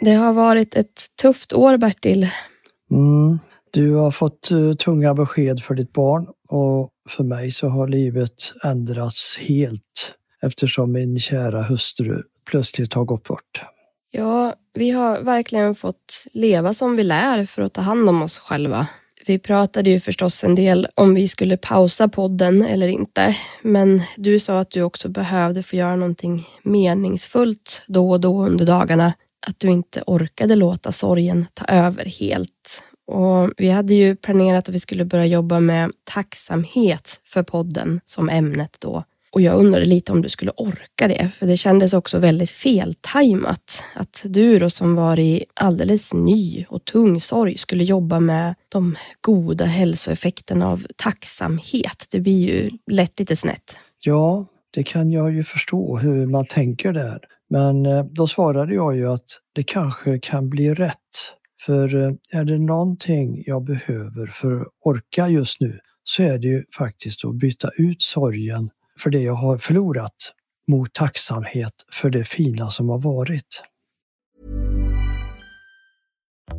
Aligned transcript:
Det 0.00 0.14
har 0.14 0.32
varit 0.32 0.74
ett 0.74 1.04
tufft 1.22 1.52
år, 1.52 1.76
Bertil. 1.76 2.28
Mm. 2.90 3.38
Du 3.70 3.94
har 3.94 4.10
fått 4.10 4.50
uh, 4.52 4.74
tunga 4.74 5.14
besked 5.14 5.62
för 5.62 5.74
ditt 5.74 5.92
barn 5.92 6.26
och 6.48 6.90
för 7.08 7.24
mig 7.24 7.50
så 7.50 7.68
har 7.68 7.88
livet 7.88 8.52
ändrats 8.64 9.38
helt 9.38 10.14
eftersom 10.42 10.92
min 10.92 11.18
kära 11.18 11.62
hustru 11.62 12.22
plötsligt 12.50 12.94
har 12.94 13.04
gått 13.04 13.24
bort. 13.24 13.62
Ja, 14.10 14.54
vi 14.74 14.90
har 14.90 15.20
verkligen 15.20 15.74
fått 15.74 16.26
leva 16.32 16.74
som 16.74 16.96
vi 16.96 17.02
lär 17.02 17.46
för 17.46 17.62
att 17.62 17.72
ta 17.72 17.80
hand 17.80 18.08
om 18.08 18.22
oss 18.22 18.38
själva. 18.38 18.86
Vi 19.26 19.38
pratade 19.38 19.90
ju 19.90 20.00
förstås 20.00 20.44
en 20.44 20.54
del 20.54 20.88
om 20.94 21.14
vi 21.14 21.28
skulle 21.28 21.56
pausa 21.56 22.08
podden 22.08 22.62
eller 22.62 22.88
inte, 22.88 23.36
men 23.62 24.02
du 24.16 24.38
sa 24.40 24.60
att 24.60 24.70
du 24.70 24.82
också 24.82 25.08
behövde 25.08 25.62
få 25.62 25.76
göra 25.76 25.96
någonting 25.96 26.46
meningsfullt 26.62 27.84
då 27.86 28.10
och 28.10 28.20
då 28.20 28.44
under 28.44 28.66
dagarna. 28.66 29.12
Att 29.48 29.60
du 29.60 29.68
inte 29.68 30.02
orkade 30.06 30.56
låta 30.56 30.92
sorgen 30.92 31.46
ta 31.54 31.64
över 31.64 32.04
helt. 32.04 32.82
Och 33.06 33.50
vi 33.56 33.70
hade 33.70 33.94
ju 33.94 34.16
planerat 34.16 34.68
att 34.68 34.74
vi 34.74 34.80
skulle 34.80 35.04
börja 35.04 35.26
jobba 35.26 35.60
med 35.60 35.92
tacksamhet 36.04 37.20
för 37.24 37.42
podden 37.42 38.00
som 38.06 38.28
ämnet 38.28 38.76
då. 38.80 39.04
Och 39.32 39.40
jag 39.40 39.58
undrade 39.58 39.84
lite 39.84 40.12
om 40.12 40.22
du 40.22 40.28
skulle 40.28 40.50
orka 40.50 41.08
det, 41.08 41.30
för 41.38 41.46
det 41.46 41.56
kändes 41.56 41.94
också 41.94 42.18
väldigt 42.18 42.50
feltajmat. 42.50 43.82
Att 43.94 44.22
du 44.24 44.58
då 44.58 44.70
som 44.70 44.94
var 44.94 45.18
i 45.18 45.44
alldeles 45.54 46.14
ny 46.14 46.66
och 46.68 46.84
tung 46.84 47.20
sorg 47.20 47.58
skulle 47.58 47.84
jobba 47.84 48.20
med 48.20 48.54
de 48.68 48.96
goda 49.20 49.64
hälsoeffekterna 49.64 50.68
av 50.68 50.86
tacksamhet. 50.96 52.06
Det 52.10 52.20
blir 52.20 52.48
ju 52.48 52.70
lätt 52.90 53.18
lite 53.18 53.36
snett. 53.36 53.76
Ja, 54.00 54.46
det 54.70 54.82
kan 54.82 55.10
jag 55.10 55.34
ju 55.34 55.44
förstå 55.44 55.98
hur 55.98 56.26
man 56.26 56.46
tänker 56.46 56.92
där. 56.92 57.18
Men 57.50 57.86
eh, 57.86 58.04
då 58.04 58.26
svarade 58.26 58.74
jag 58.74 58.96
ju 58.96 59.12
att 59.12 59.40
det 59.52 59.62
kanske 59.62 60.18
kan 60.18 60.48
bli 60.48 60.74
rätt. 60.74 60.96
För 61.66 61.94
eh, 61.94 62.12
är 62.32 62.44
det 62.44 62.58
någonting 62.58 63.42
jag 63.46 63.64
behöver 63.64 64.26
för 64.26 64.60
att 64.60 64.68
orka 64.84 65.28
just 65.28 65.60
nu 65.60 65.80
så 66.04 66.22
är 66.22 66.38
det 66.38 66.46
ju 66.46 66.64
faktiskt 66.78 67.24
att 67.24 67.34
byta 67.34 67.68
ut 67.78 68.02
sorgen 68.02 68.70
för 68.98 69.10
det 69.10 69.20
jag 69.20 69.34
har 69.34 69.58
förlorat 69.58 70.32
mot 70.68 70.92
tacksamhet 70.92 71.72
för 71.92 72.10
det 72.10 72.24
fina 72.24 72.70
som 72.70 72.88
har 72.88 72.98
varit. 72.98 73.62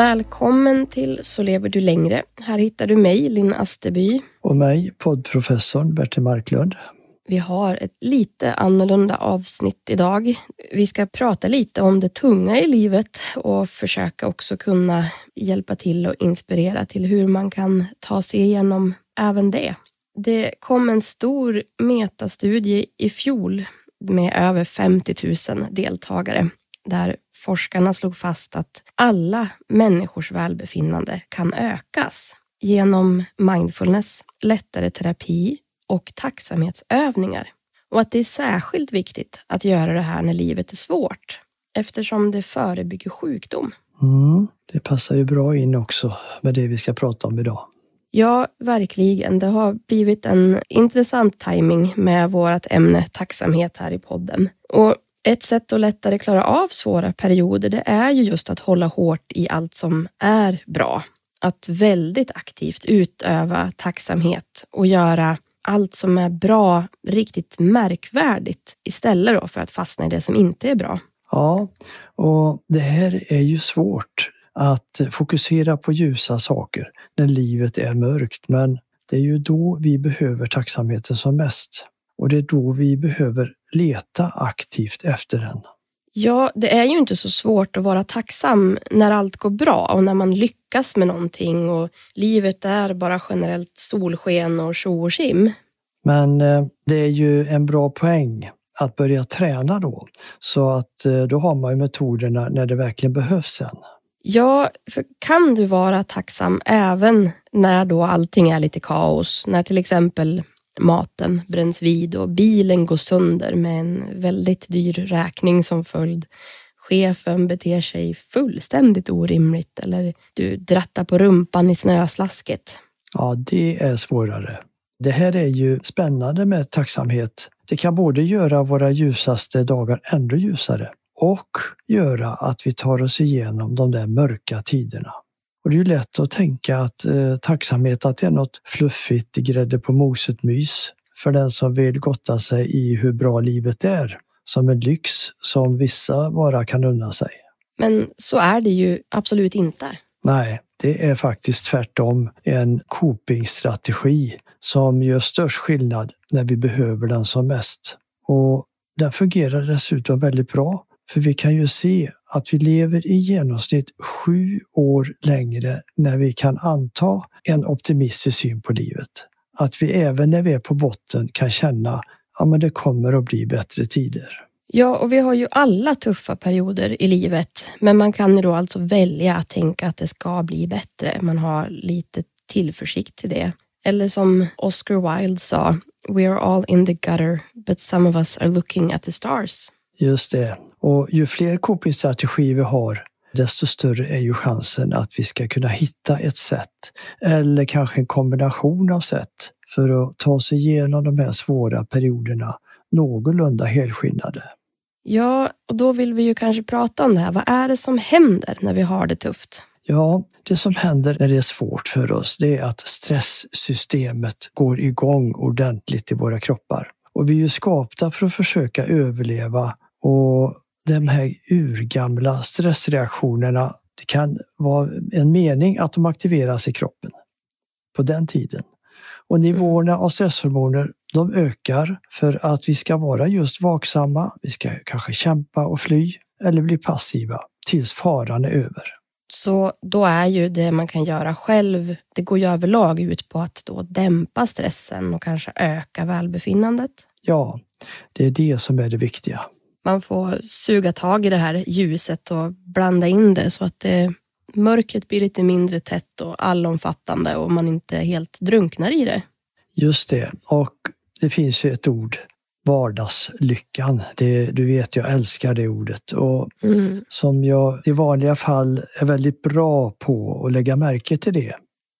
Välkommen 0.00 0.86
till 0.86 1.20
Så 1.22 1.42
lever 1.42 1.68
du 1.68 1.80
längre. 1.80 2.22
Här 2.40 2.58
hittar 2.58 2.86
du 2.86 2.96
mig, 2.96 3.28
Linn 3.28 3.54
Asterby. 3.54 4.20
Och 4.40 4.56
mig, 4.56 4.94
poddprofessorn 4.98 5.94
Bertil 5.94 6.22
Marklund. 6.22 6.74
Vi 7.28 7.38
har 7.38 7.76
ett 7.76 7.92
lite 8.00 8.52
annorlunda 8.52 9.16
avsnitt 9.16 9.90
idag. 9.90 10.34
Vi 10.72 10.86
ska 10.86 11.06
prata 11.06 11.48
lite 11.48 11.82
om 11.82 12.00
det 12.00 12.14
tunga 12.14 12.60
i 12.60 12.66
livet 12.66 13.18
och 13.36 13.68
försöka 13.68 14.26
också 14.26 14.56
kunna 14.56 15.04
hjälpa 15.34 15.76
till 15.76 16.06
och 16.06 16.14
inspirera 16.18 16.86
till 16.86 17.06
hur 17.06 17.26
man 17.26 17.50
kan 17.50 17.84
ta 17.98 18.22
sig 18.22 18.40
igenom 18.40 18.94
även 19.20 19.50
det. 19.50 19.74
Det 20.24 20.54
kom 20.60 20.88
en 20.88 21.00
stor 21.00 21.62
metastudie 21.82 22.86
i 22.98 23.10
fjol 23.10 23.64
med 24.04 24.32
över 24.36 24.64
50 24.64 25.26
000 25.56 25.66
deltagare 25.70 26.50
där 26.84 27.16
forskarna 27.36 27.92
slog 27.92 28.16
fast 28.16 28.56
att 28.56 28.82
alla 28.94 29.48
människors 29.68 30.32
välbefinnande 30.32 31.22
kan 31.28 31.54
ökas 31.54 32.36
genom 32.60 33.24
mindfulness, 33.38 34.24
lättare 34.42 34.90
terapi 34.90 35.58
och 35.88 36.12
tacksamhetsövningar. 36.14 37.48
Och 37.90 38.00
att 38.00 38.10
det 38.10 38.18
är 38.18 38.24
särskilt 38.24 38.92
viktigt 38.92 39.38
att 39.46 39.64
göra 39.64 39.92
det 39.92 40.00
här 40.00 40.22
när 40.22 40.34
livet 40.34 40.72
är 40.72 40.76
svårt 40.76 41.40
eftersom 41.78 42.30
det 42.30 42.42
förebygger 42.42 43.10
sjukdom. 43.10 43.72
Mm, 44.02 44.48
det 44.72 44.80
passar 44.80 45.16
ju 45.16 45.24
bra 45.24 45.56
in 45.56 45.74
också 45.74 46.16
med 46.40 46.54
det 46.54 46.66
vi 46.66 46.78
ska 46.78 46.92
prata 46.92 47.26
om 47.26 47.38
idag. 47.38 47.66
Ja, 48.10 48.46
verkligen. 48.58 49.38
Det 49.38 49.46
har 49.46 49.78
blivit 49.88 50.26
en 50.26 50.60
intressant 50.68 51.38
timing 51.38 51.92
med 51.96 52.30
vårt 52.30 52.66
ämne 52.70 53.06
tacksamhet 53.12 53.76
här 53.76 53.90
i 53.90 53.98
podden. 53.98 54.48
Och 54.68 54.94
ett 55.28 55.42
sätt 55.42 55.72
att 55.72 55.80
lättare 55.80 56.18
klara 56.18 56.44
av 56.44 56.68
svåra 56.68 57.12
perioder, 57.12 57.68
det 57.68 57.82
är 57.86 58.10
ju 58.10 58.22
just 58.22 58.50
att 58.50 58.58
hålla 58.58 58.86
hårt 58.86 59.32
i 59.34 59.48
allt 59.48 59.74
som 59.74 60.08
är 60.18 60.62
bra. 60.66 61.04
Att 61.40 61.68
väldigt 61.68 62.30
aktivt 62.34 62.84
utöva 62.84 63.72
tacksamhet 63.76 64.64
och 64.70 64.86
göra 64.86 65.36
allt 65.68 65.94
som 65.94 66.18
är 66.18 66.30
bra 66.30 66.84
riktigt 67.08 67.58
märkvärdigt 67.58 68.76
istället 68.84 69.40
då 69.40 69.48
för 69.48 69.60
att 69.60 69.70
fastna 69.70 70.06
i 70.06 70.08
det 70.08 70.20
som 70.20 70.36
inte 70.36 70.70
är 70.70 70.74
bra. 70.74 70.98
Ja, 71.30 71.68
och 72.16 72.58
det 72.68 72.80
här 72.80 73.32
är 73.32 73.40
ju 73.40 73.58
svårt 73.58 74.30
att 74.52 75.00
fokusera 75.10 75.76
på 75.76 75.92
ljusa 75.92 76.38
saker 76.38 76.90
när 77.16 77.26
livet 77.26 77.78
är 77.78 77.94
mörkt, 77.94 78.48
men 78.48 78.78
det 79.10 79.16
är 79.16 79.20
ju 79.20 79.38
då 79.38 79.78
vi 79.80 79.98
behöver 79.98 80.46
tacksamheten 80.46 81.16
som 81.16 81.36
mest. 81.36 81.86
Och 82.20 82.28
det 82.28 82.36
är 82.36 82.42
då 82.42 82.72
vi 82.72 82.96
behöver 82.96 83.52
leta 83.72 84.26
aktivt 84.26 85.04
efter 85.04 85.38
den. 85.38 85.60
Ja, 86.12 86.50
det 86.54 86.76
är 86.76 86.84
ju 86.84 86.98
inte 86.98 87.16
så 87.16 87.30
svårt 87.30 87.76
att 87.76 87.84
vara 87.84 88.04
tacksam 88.04 88.78
när 88.90 89.10
allt 89.10 89.36
går 89.36 89.50
bra 89.50 89.90
och 89.94 90.04
när 90.04 90.14
man 90.14 90.34
lyckas 90.34 90.96
med 90.96 91.08
någonting 91.08 91.70
och 91.70 91.88
livet 92.14 92.64
är 92.64 92.94
bara 92.94 93.20
generellt 93.28 93.72
solsken 93.74 94.60
och 94.60 94.74
tjo 94.74 95.04
och 95.04 95.12
kim. 95.12 95.50
Men 96.04 96.40
eh, 96.40 96.66
det 96.86 96.94
är 96.96 97.08
ju 97.08 97.44
en 97.44 97.66
bra 97.66 97.90
poäng 97.90 98.50
att 98.80 98.96
börja 98.96 99.24
träna 99.24 99.78
då. 99.78 100.06
Så 100.38 100.68
att 100.68 101.04
eh, 101.04 101.22
då 101.22 101.38
har 101.38 101.54
man 101.54 101.70
ju 101.70 101.76
metoderna 101.76 102.48
när 102.48 102.66
det 102.66 102.74
verkligen 102.74 103.12
behövs 103.12 103.46
sen. 103.46 103.76
Ja, 104.22 104.70
för 104.90 105.04
kan 105.18 105.54
du 105.54 105.66
vara 105.66 106.04
tacksam 106.04 106.60
även 106.64 107.30
när 107.52 107.84
då 107.84 108.04
allting 108.04 108.50
är 108.50 108.60
lite 108.60 108.80
kaos? 108.80 109.44
När 109.46 109.62
till 109.62 109.78
exempel 109.78 110.42
maten 110.80 111.42
bränns 111.46 111.82
vid 111.82 112.14
och 112.14 112.28
bilen 112.28 112.86
går 112.86 112.96
sönder 112.96 113.54
med 113.54 113.80
en 113.80 114.20
väldigt 114.20 114.66
dyr 114.68 114.92
räkning 114.92 115.64
som 115.64 115.84
följd. 115.84 116.26
Chefen 116.88 117.46
beter 117.46 117.80
sig 117.80 118.14
fullständigt 118.14 119.10
orimligt 119.10 119.78
eller 119.78 120.14
du 120.34 120.56
drattar 120.56 121.04
på 121.04 121.18
rumpan 121.18 121.70
i 121.70 121.74
snöslasket. 121.74 122.78
Ja, 123.14 123.34
det 123.36 123.82
är 123.82 123.96
svårare. 123.96 124.58
Det 124.98 125.10
här 125.10 125.36
är 125.36 125.46
ju 125.46 125.80
spännande 125.82 126.46
med 126.46 126.70
tacksamhet. 126.70 127.48
Det 127.68 127.76
kan 127.76 127.94
både 127.94 128.22
göra 128.22 128.62
våra 128.62 128.90
ljusaste 128.90 129.64
dagar 129.64 130.00
ännu 130.12 130.36
ljusare 130.36 130.88
och 131.20 131.48
göra 131.88 132.28
att 132.34 132.66
vi 132.66 132.72
tar 132.72 133.02
oss 133.02 133.20
igenom 133.20 133.74
de 133.74 133.90
där 133.90 134.06
mörka 134.06 134.62
tiderna. 134.64 135.12
Och 135.64 135.70
det 135.70 135.76
är 135.76 135.78
ju 135.78 135.84
lätt 135.84 136.18
att 136.18 136.30
tänka 136.30 136.78
att 136.78 137.04
eh, 137.04 137.36
tacksamhet 137.36 138.04
att 138.04 138.16
det 138.16 138.26
är 138.26 138.30
något 138.30 138.60
fluffigt 138.64 139.36
grädde 139.36 139.78
på 139.78 139.92
moset 139.92 140.42
mys 140.42 140.92
för 141.22 141.32
den 141.32 141.50
som 141.50 141.74
vill 141.74 142.00
gotta 142.00 142.38
sig 142.38 142.76
i 142.76 142.96
hur 142.96 143.12
bra 143.12 143.40
livet 143.40 143.84
är, 143.84 144.18
som 144.44 144.68
en 144.68 144.80
lyx 144.80 145.10
som 145.36 145.78
vissa 145.78 146.30
bara 146.30 146.64
kan 146.64 146.84
unna 146.84 147.12
sig. 147.12 147.30
Men 147.78 148.06
så 148.16 148.38
är 148.38 148.60
det 148.60 148.70
ju 148.70 148.98
absolut 149.08 149.54
inte. 149.54 149.86
Nej, 150.24 150.60
det 150.82 151.06
är 151.06 151.14
faktiskt 151.14 151.66
tvärtom 151.66 152.30
en 152.42 152.80
copingstrategi 152.86 154.36
som 154.60 155.02
gör 155.02 155.20
störst 155.20 155.56
skillnad 155.56 156.12
när 156.32 156.44
vi 156.44 156.56
behöver 156.56 157.06
den 157.06 157.24
som 157.24 157.46
mest. 157.46 157.96
Och 158.26 158.64
den 158.96 159.12
fungerar 159.12 159.62
dessutom 159.62 160.18
väldigt 160.18 160.52
bra 160.52 160.84
för 161.12 161.20
vi 161.20 161.34
kan 161.34 161.54
ju 161.54 161.66
se 161.66 162.10
att 162.30 162.54
vi 162.54 162.58
lever 162.58 163.06
i 163.06 163.14
genomsnitt 163.14 163.90
sju 164.02 164.60
år 164.72 165.08
längre 165.22 165.82
när 165.96 166.16
vi 166.16 166.32
kan 166.32 166.58
anta 166.58 167.22
en 167.44 167.66
optimistisk 167.66 168.38
syn 168.38 168.62
på 168.62 168.72
livet. 168.72 169.10
Att 169.58 169.82
vi 169.82 169.92
även 169.92 170.30
när 170.30 170.42
vi 170.42 170.52
är 170.52 170.58
på 170.58 170.74
botten 170.74 171.28
kan 171.32 171.50
känna 171.50 172.02
att 172.38 172.60
det 172.60 172.70
kommer 172.70 173.12
att 173.12 173.24
bli 173.24 173.46
bättre 173.46 173.86
tider. 173.86 174.46
Ja, 174.66 174.98
och 174.98 175.12
vi 175.12 175.18
har 175.18 175.34
ju 175.34 175.48
alla 175.50 175.94
tuffa 175.94 176.36
perioder 176.36 177.02
i 177.02 177.08
livet, 177.08 177.64
men 177.80 177.96
man 177.96 178.12
kan 178.12 178.36
ju 178.36 178.42
då 178.42 178.54
alltså 178.54 178.78
välja 178.78 179.36
att 179.36 179.48
tänka 179.48 179.88
att 179.88 179.96
det 179.96 180.08
ska 180.08 180.42
bli 180.42 180.66
bättre. 180.66 181.18
Man 181.20 181.38
har 181.38 181.68
lite 181.70 182.22
tillförsikt 182.48 183.16
till 183.16 183.30
det. 183.30 183.52
Eller 183.84 184.08
som 184.08 184.46
Oscar 184.56 185.18
Wilde 185.18 185.40
sa, 185.40 185.76
We 186.08 186.30
are 186.30 186.38
all 186.38 186.64
in 186.68 186.86
the 186.86 186.94
gutter, 186.94 187.40
but 187.66 187.80
some 187.80 188.08
of 188.08 188.16
us 188.16 188.38
are 188.38 188.48
looking 188.48 188.92
at 188.92 189.02
the 189.02 189.12
stars. 189.12 189.68
Just 189.98 190.32
det. 190.32 190.69
Och 190.80 191.08
ju 191.10 191.26
fler 191.26 191.56
copingstrategier 191.56 192.54
vi 192.54 192.62
har, 192.62 193.02
desto 193.32 193.66
större 193.66 194.06
är 194.06 194.18
ju 194.18 194.34
chansen 194.34 194.92
att 194.92 195.10
vi 195.16 195.24
ska 195.24 195.48
kunna 195.48 195.68
hitta 195.68 196.18
ett 196.18 196.36
sätt, 196.36 196.92
eller 197.20 197.64
kanske 197.64 198.00
en 198.00 198.06
kombination 198.06 198.92
av 198.92 199.00
sätt, 199.00 199.28
för 199.74 200.02
att 200.02 200.18
ta 200.18 200.30
oss 200.30 200.52
igenom 200.52 201.04
de 201.04 201.18
här 201.18 201.32
svåra 201.32 201.84
perioderna 201.84 202.54
någorlunda 202.92 203.64
helskinnade. 203.64 204.42
Ja, 205.02 205.50
och 205.68 205.76
då 205.76 205.92
vill 205.92 206.14
vi 206.14 206.22
ju 206.22 206.34
kanske 206.34 206.62
prata 206.62 207.04
om 207.04 207.14
det 207.14 207.20
här. 207.20 207.32
Vad 207.32 207.44
är 207.46 207.68
det 207.68 207.76
som 207.76 207.98
händer 207.98 208.58
när 208.60 208.74
vi 208.74 208.82
har 208.82 209.06
det 209.06 209.16
tufft? 209.16 209.62
Ja, 209.82 210.24
det 210.42 210.56
som 210.56 210.74
händer 210.74 211.16
när 211.20 211.28
det 211.28 211.36
är 211.36 211.40
svårt 211.40 211.88
för 211.88 212.12
oss, 212.12 212.36
det 212.38 212.56
är 212.56 212.62
att 212.62 212.80
stresssystemet 212.80 214.36
går 214.54 214.80
igång 214.80 215.34
ordentligt 215.34 216.12
i 216.12 216.14
våra 216.14 216.40
kroppar. 216.40 216.90
Och 217.12 217.30
vi 217.30 217.32
är 217.32 217.38
ju 217.38 217.48
skapta 217.48 218.10
för 218.10 218.26
att 218.26 218.34
försöka 218.34 218.84
överleva 218.84 219.76
och 220.02 220.52
de 220.86 221.08
här 221.08 221.32
urgamla 221.50 222.42
stressreaktionerna, 222.42 223.74
det 223.98 224.06
kan 224.06 224.36
vara 224.56 224.90
en 225.12 225.32
mening 225.32 225.78
att 225.78 225.92
de 225.92 226.06
aktiveras 226.06 226.68
i 226.68 226.72
kroppen 226.72 227.10
på 227.96 228.02
den 228.02 228.26
tiden. 228.26 228.62
Och 229.28 229.40
nivåerna 229.40 229.96
av 229.96 230.08
stresshormoner 230.08 230.88
de 231.14 231.34
ökar 231.34 231.98
för 232.10 232.46
att 232.46 232.68
vi 232.68 232.74
ska 232.74 232.96
vara 232.96 233.26
just 233.26 233.62
vaksamma, 233.62 234.32
vi 234.42 234.50
ska 234.50 234.70
kanske 234.84 235.12
kämpa 235.12 235.66
och 235.66 235.80
fly 235.80 236.12
eller 236.44 236.62
bli 236.62 236.78
passiva 236.78 237.40
tills 237.66 237.92
faran 237.92 238.44
är 238.44 238.50
över. 238.50 239.00
Så 239.32 239.72
då 239.82 240.04
är 240.04 240.26
ju 240.26 240.48
det 240.48 240.70
man 240.70 240.86
kan 240.86 241.04
göra 241.04 241.34
själv, 241.34 241.96
det 242.14 242.22
går 242.22 242.38
ju 242.38 242.46
överlag 242.46 243.00
ut 243.00 243.28
på 243.28 243.38
att 243.38 243.62
då 243.64 243.82
dämpa 243.82 244.46
stressen 244.46 245.14
och 245.14 245.22
kanske 245.22 245.52
öka 245.56 246.04
välbefinnandet. 246.04 246.90
Ja, 247.22 247.60
det 248.12 248.26
är 248.26 248.30
det 248.30 248.58
som 248.58 248.78
är 248.78 248.88
det 248.90 248.96
viktiga. 248.96 249.40
Man 249.84 250.00
får 250.00 250.40
suga 250.42 250.92
tag 250.92 251.26
i 251.26 251.30
det 251.30 251.36
här 251.36 251.64
ljuset 251.66 252.30
och 252.30 252.52
blanda 252.52 253.06
in 253.06 253.34
det 253.34 253.50
så 253.50 253.64
att 253.64 253.80
det, 253.80 254.14
mörkret 254.54 255.08
blir 255.08 255.20
lite 255.20 255.42
mindre 255.42 255.80
tätt 255.80 256.20
och 256.20 256.44
allomfattande 256.44 257.36
och 257.36 257.50
man 257.50 257.68
inte 257.68 257.96
helt 257.96 258.38
drunknar 258.40 258.90
i 258.90 259.04
det. 259.04 259.22
Just 259.74 260.10
det. 260.10 260.32
Och 260.50 260.74
det 261.20 261.30
finns 261.30 261.64
ju 261.64 261.70
ett 261.70 261.88
ord, 261.88 262.18
vardagslyckan. 262.66 264.02
Det, 264.16 264.46
du 264.46 264.66
vet, 264.66 264.96
jag 264.96 265.12
älskar 265.12 265.54
det 265.54 265.68
ordet. 265.68 266.12
Och 266.12 266.48
mm. 266.62 267.04
Som 267.08 267.44
jag 267.44 267.80
i 267.86 267.90
vanliga 267.90 268.36
fall 268.36 268.78
är 269.00 269.04
väldigt 269.04 269.42
bra 269.42 269.90
på 269.98 270.44
att 270.46 270.52
lägga 270.52 270.76
märke 270.76 271.16
till 271.16 271.32
det. 271.32 271.54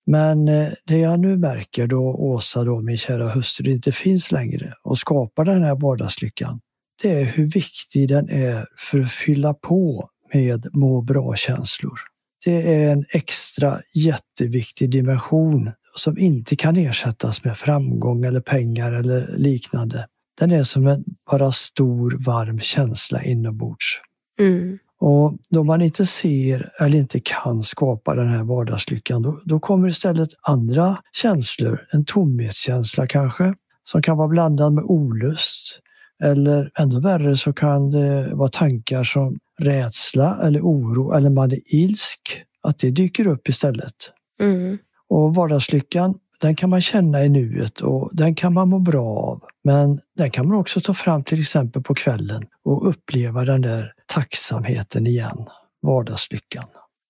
Men 0.06 0.49
eh, 0.49 0.69
det 0.85 0.99
jag 0.99 1.21
nu 1.21 1.37
märker 1.37 1.87
då 1.87 2.03
Åsa, 2.03 2.65
då, 2.65 2.81
min 2.81 2.99
kära 2.99 3.29
hustru, 3.29 3.71
inte 3.71 3.93
finns 3.93 4.32
längre 4.32 4.75
och 4.82 4.99
skapar 4.99 5.44
den 5.44 5.62
här 5.62 5.75
vardagslyckan, 5.75 6.61
det 7.02 7.20
är 7.20 7.25
hur 7.25 7.47
viktig 7.47 8.08
den 8.08 8.29
är 8.31 8.67
för 8.76 9.00
att 9.00 9.12
fylla 9.12 9.55
på 9.55 10.08
med 10.35 10.67
må 10.73 11.02
bra-känslor. 11.02 12.00
Det 12.44 12.75
är 12.75 12.93
en 12.93 13.05
extra 13.11 13.79
jätteviktig 13.94 14.91
dimension 14.91 15.70
som 15.97 16.19
inte 16.19 16.56
kan 16.56 16.76
ersättas 16.76 17.44
med 17.44 17.56
framgång 17.56 18.25
eller 18.25 18.41
pengar 18.41 18.93
eller 18.93 19.35
liknande. 19.37 20.06
Den 20.41 20.50
är 20.50 20.62
som 20.62 20.87
en 20.87 21.05
bara 21.31 21.52
stor 21.52 22.17
varm 22.25 22.61
känsla 22.61 23.23
inombords. 23.23 24.00
Mm. 24.38 24.79
Och 25.00 25.38
då 25.50 25.64
man 25.64 25.82
inte 25.82 26.06
ser 26.06 26.70
eller 26.81 26.99
inte 26.99 27.20
kan 27.20 27.62
skapa 27.62 28.14
den 28.14 28.29
här 28.29 28.44
vardagslyckan, 28.44 29.23
då, 29.23 29.41
då 29.44 29.61
kommer 29.61 29.88
istället 29.88 30.29
andra 30.43 30.96
känslor. 31.12 31.81
En 31.93 32.05
tomhetskänsla 32.05 33.06
kanske, 33.06 33.55
som 33.82 34.03
kan 34.03 34.17
vara 34.17 34.29
blandad 34.29 34.73
med 34.73 34.85
olust. 34.85 35.81
Eller 36.22 36.70
ännu 36.78 37.00
värre 37.00 37.37
så 37.37 37.52
kan 37.52 37.90
det 37.90 38.34
vara 38.34 38.49
tankar 38.49 39.05
som 39.05 39.38
rädsla 39.58 40.38
eller 40.43 40.61
oro 40.61 41.12
eller 41.12 41.31
man 41.31 41.52
är 41.52 41.75
ilsk. 41.75 42.20
Att 42.62 42.78
det 42.78 42.90
dyker 42.90 43.26
upp 43.26 43.49
istället. 43.49 43.94
Mm. 44.40 44.78
Och 45.08 45.34
vardagslyckan, 45.34 46.15
den 46.41 46.56
kan 46.56 46.70
man 46.70 46.81
känna 46.81 47.24
i 47.24 47.29
nuet 47.29 47.81
och 47.81 48.10
den 48.12 48.34
kan 48.34 48.55
man 48.55 48.69
må 48.69 48.79
bra 48.79 49.08
av. 49.08 49.43
Men 49.65 49.98
den 50.17 50.31
kan 50.31 50.48
man 50.48 50.58
också 50.58 50.81
ta 50.81 50.94
fram 50.94 51.24
till 51.24 51.41
exempel 51.41 51.82
på 51.82 51.94
kvällen 51.94 52.43
och 52.65 52.89
uppleva 52.89 53.44
den 53.44 53.60
där 53.60 53.93
tacksamheten 54.06 55.06
igen. 55.06 55.46
Vardagslyckan. 55.82 56.65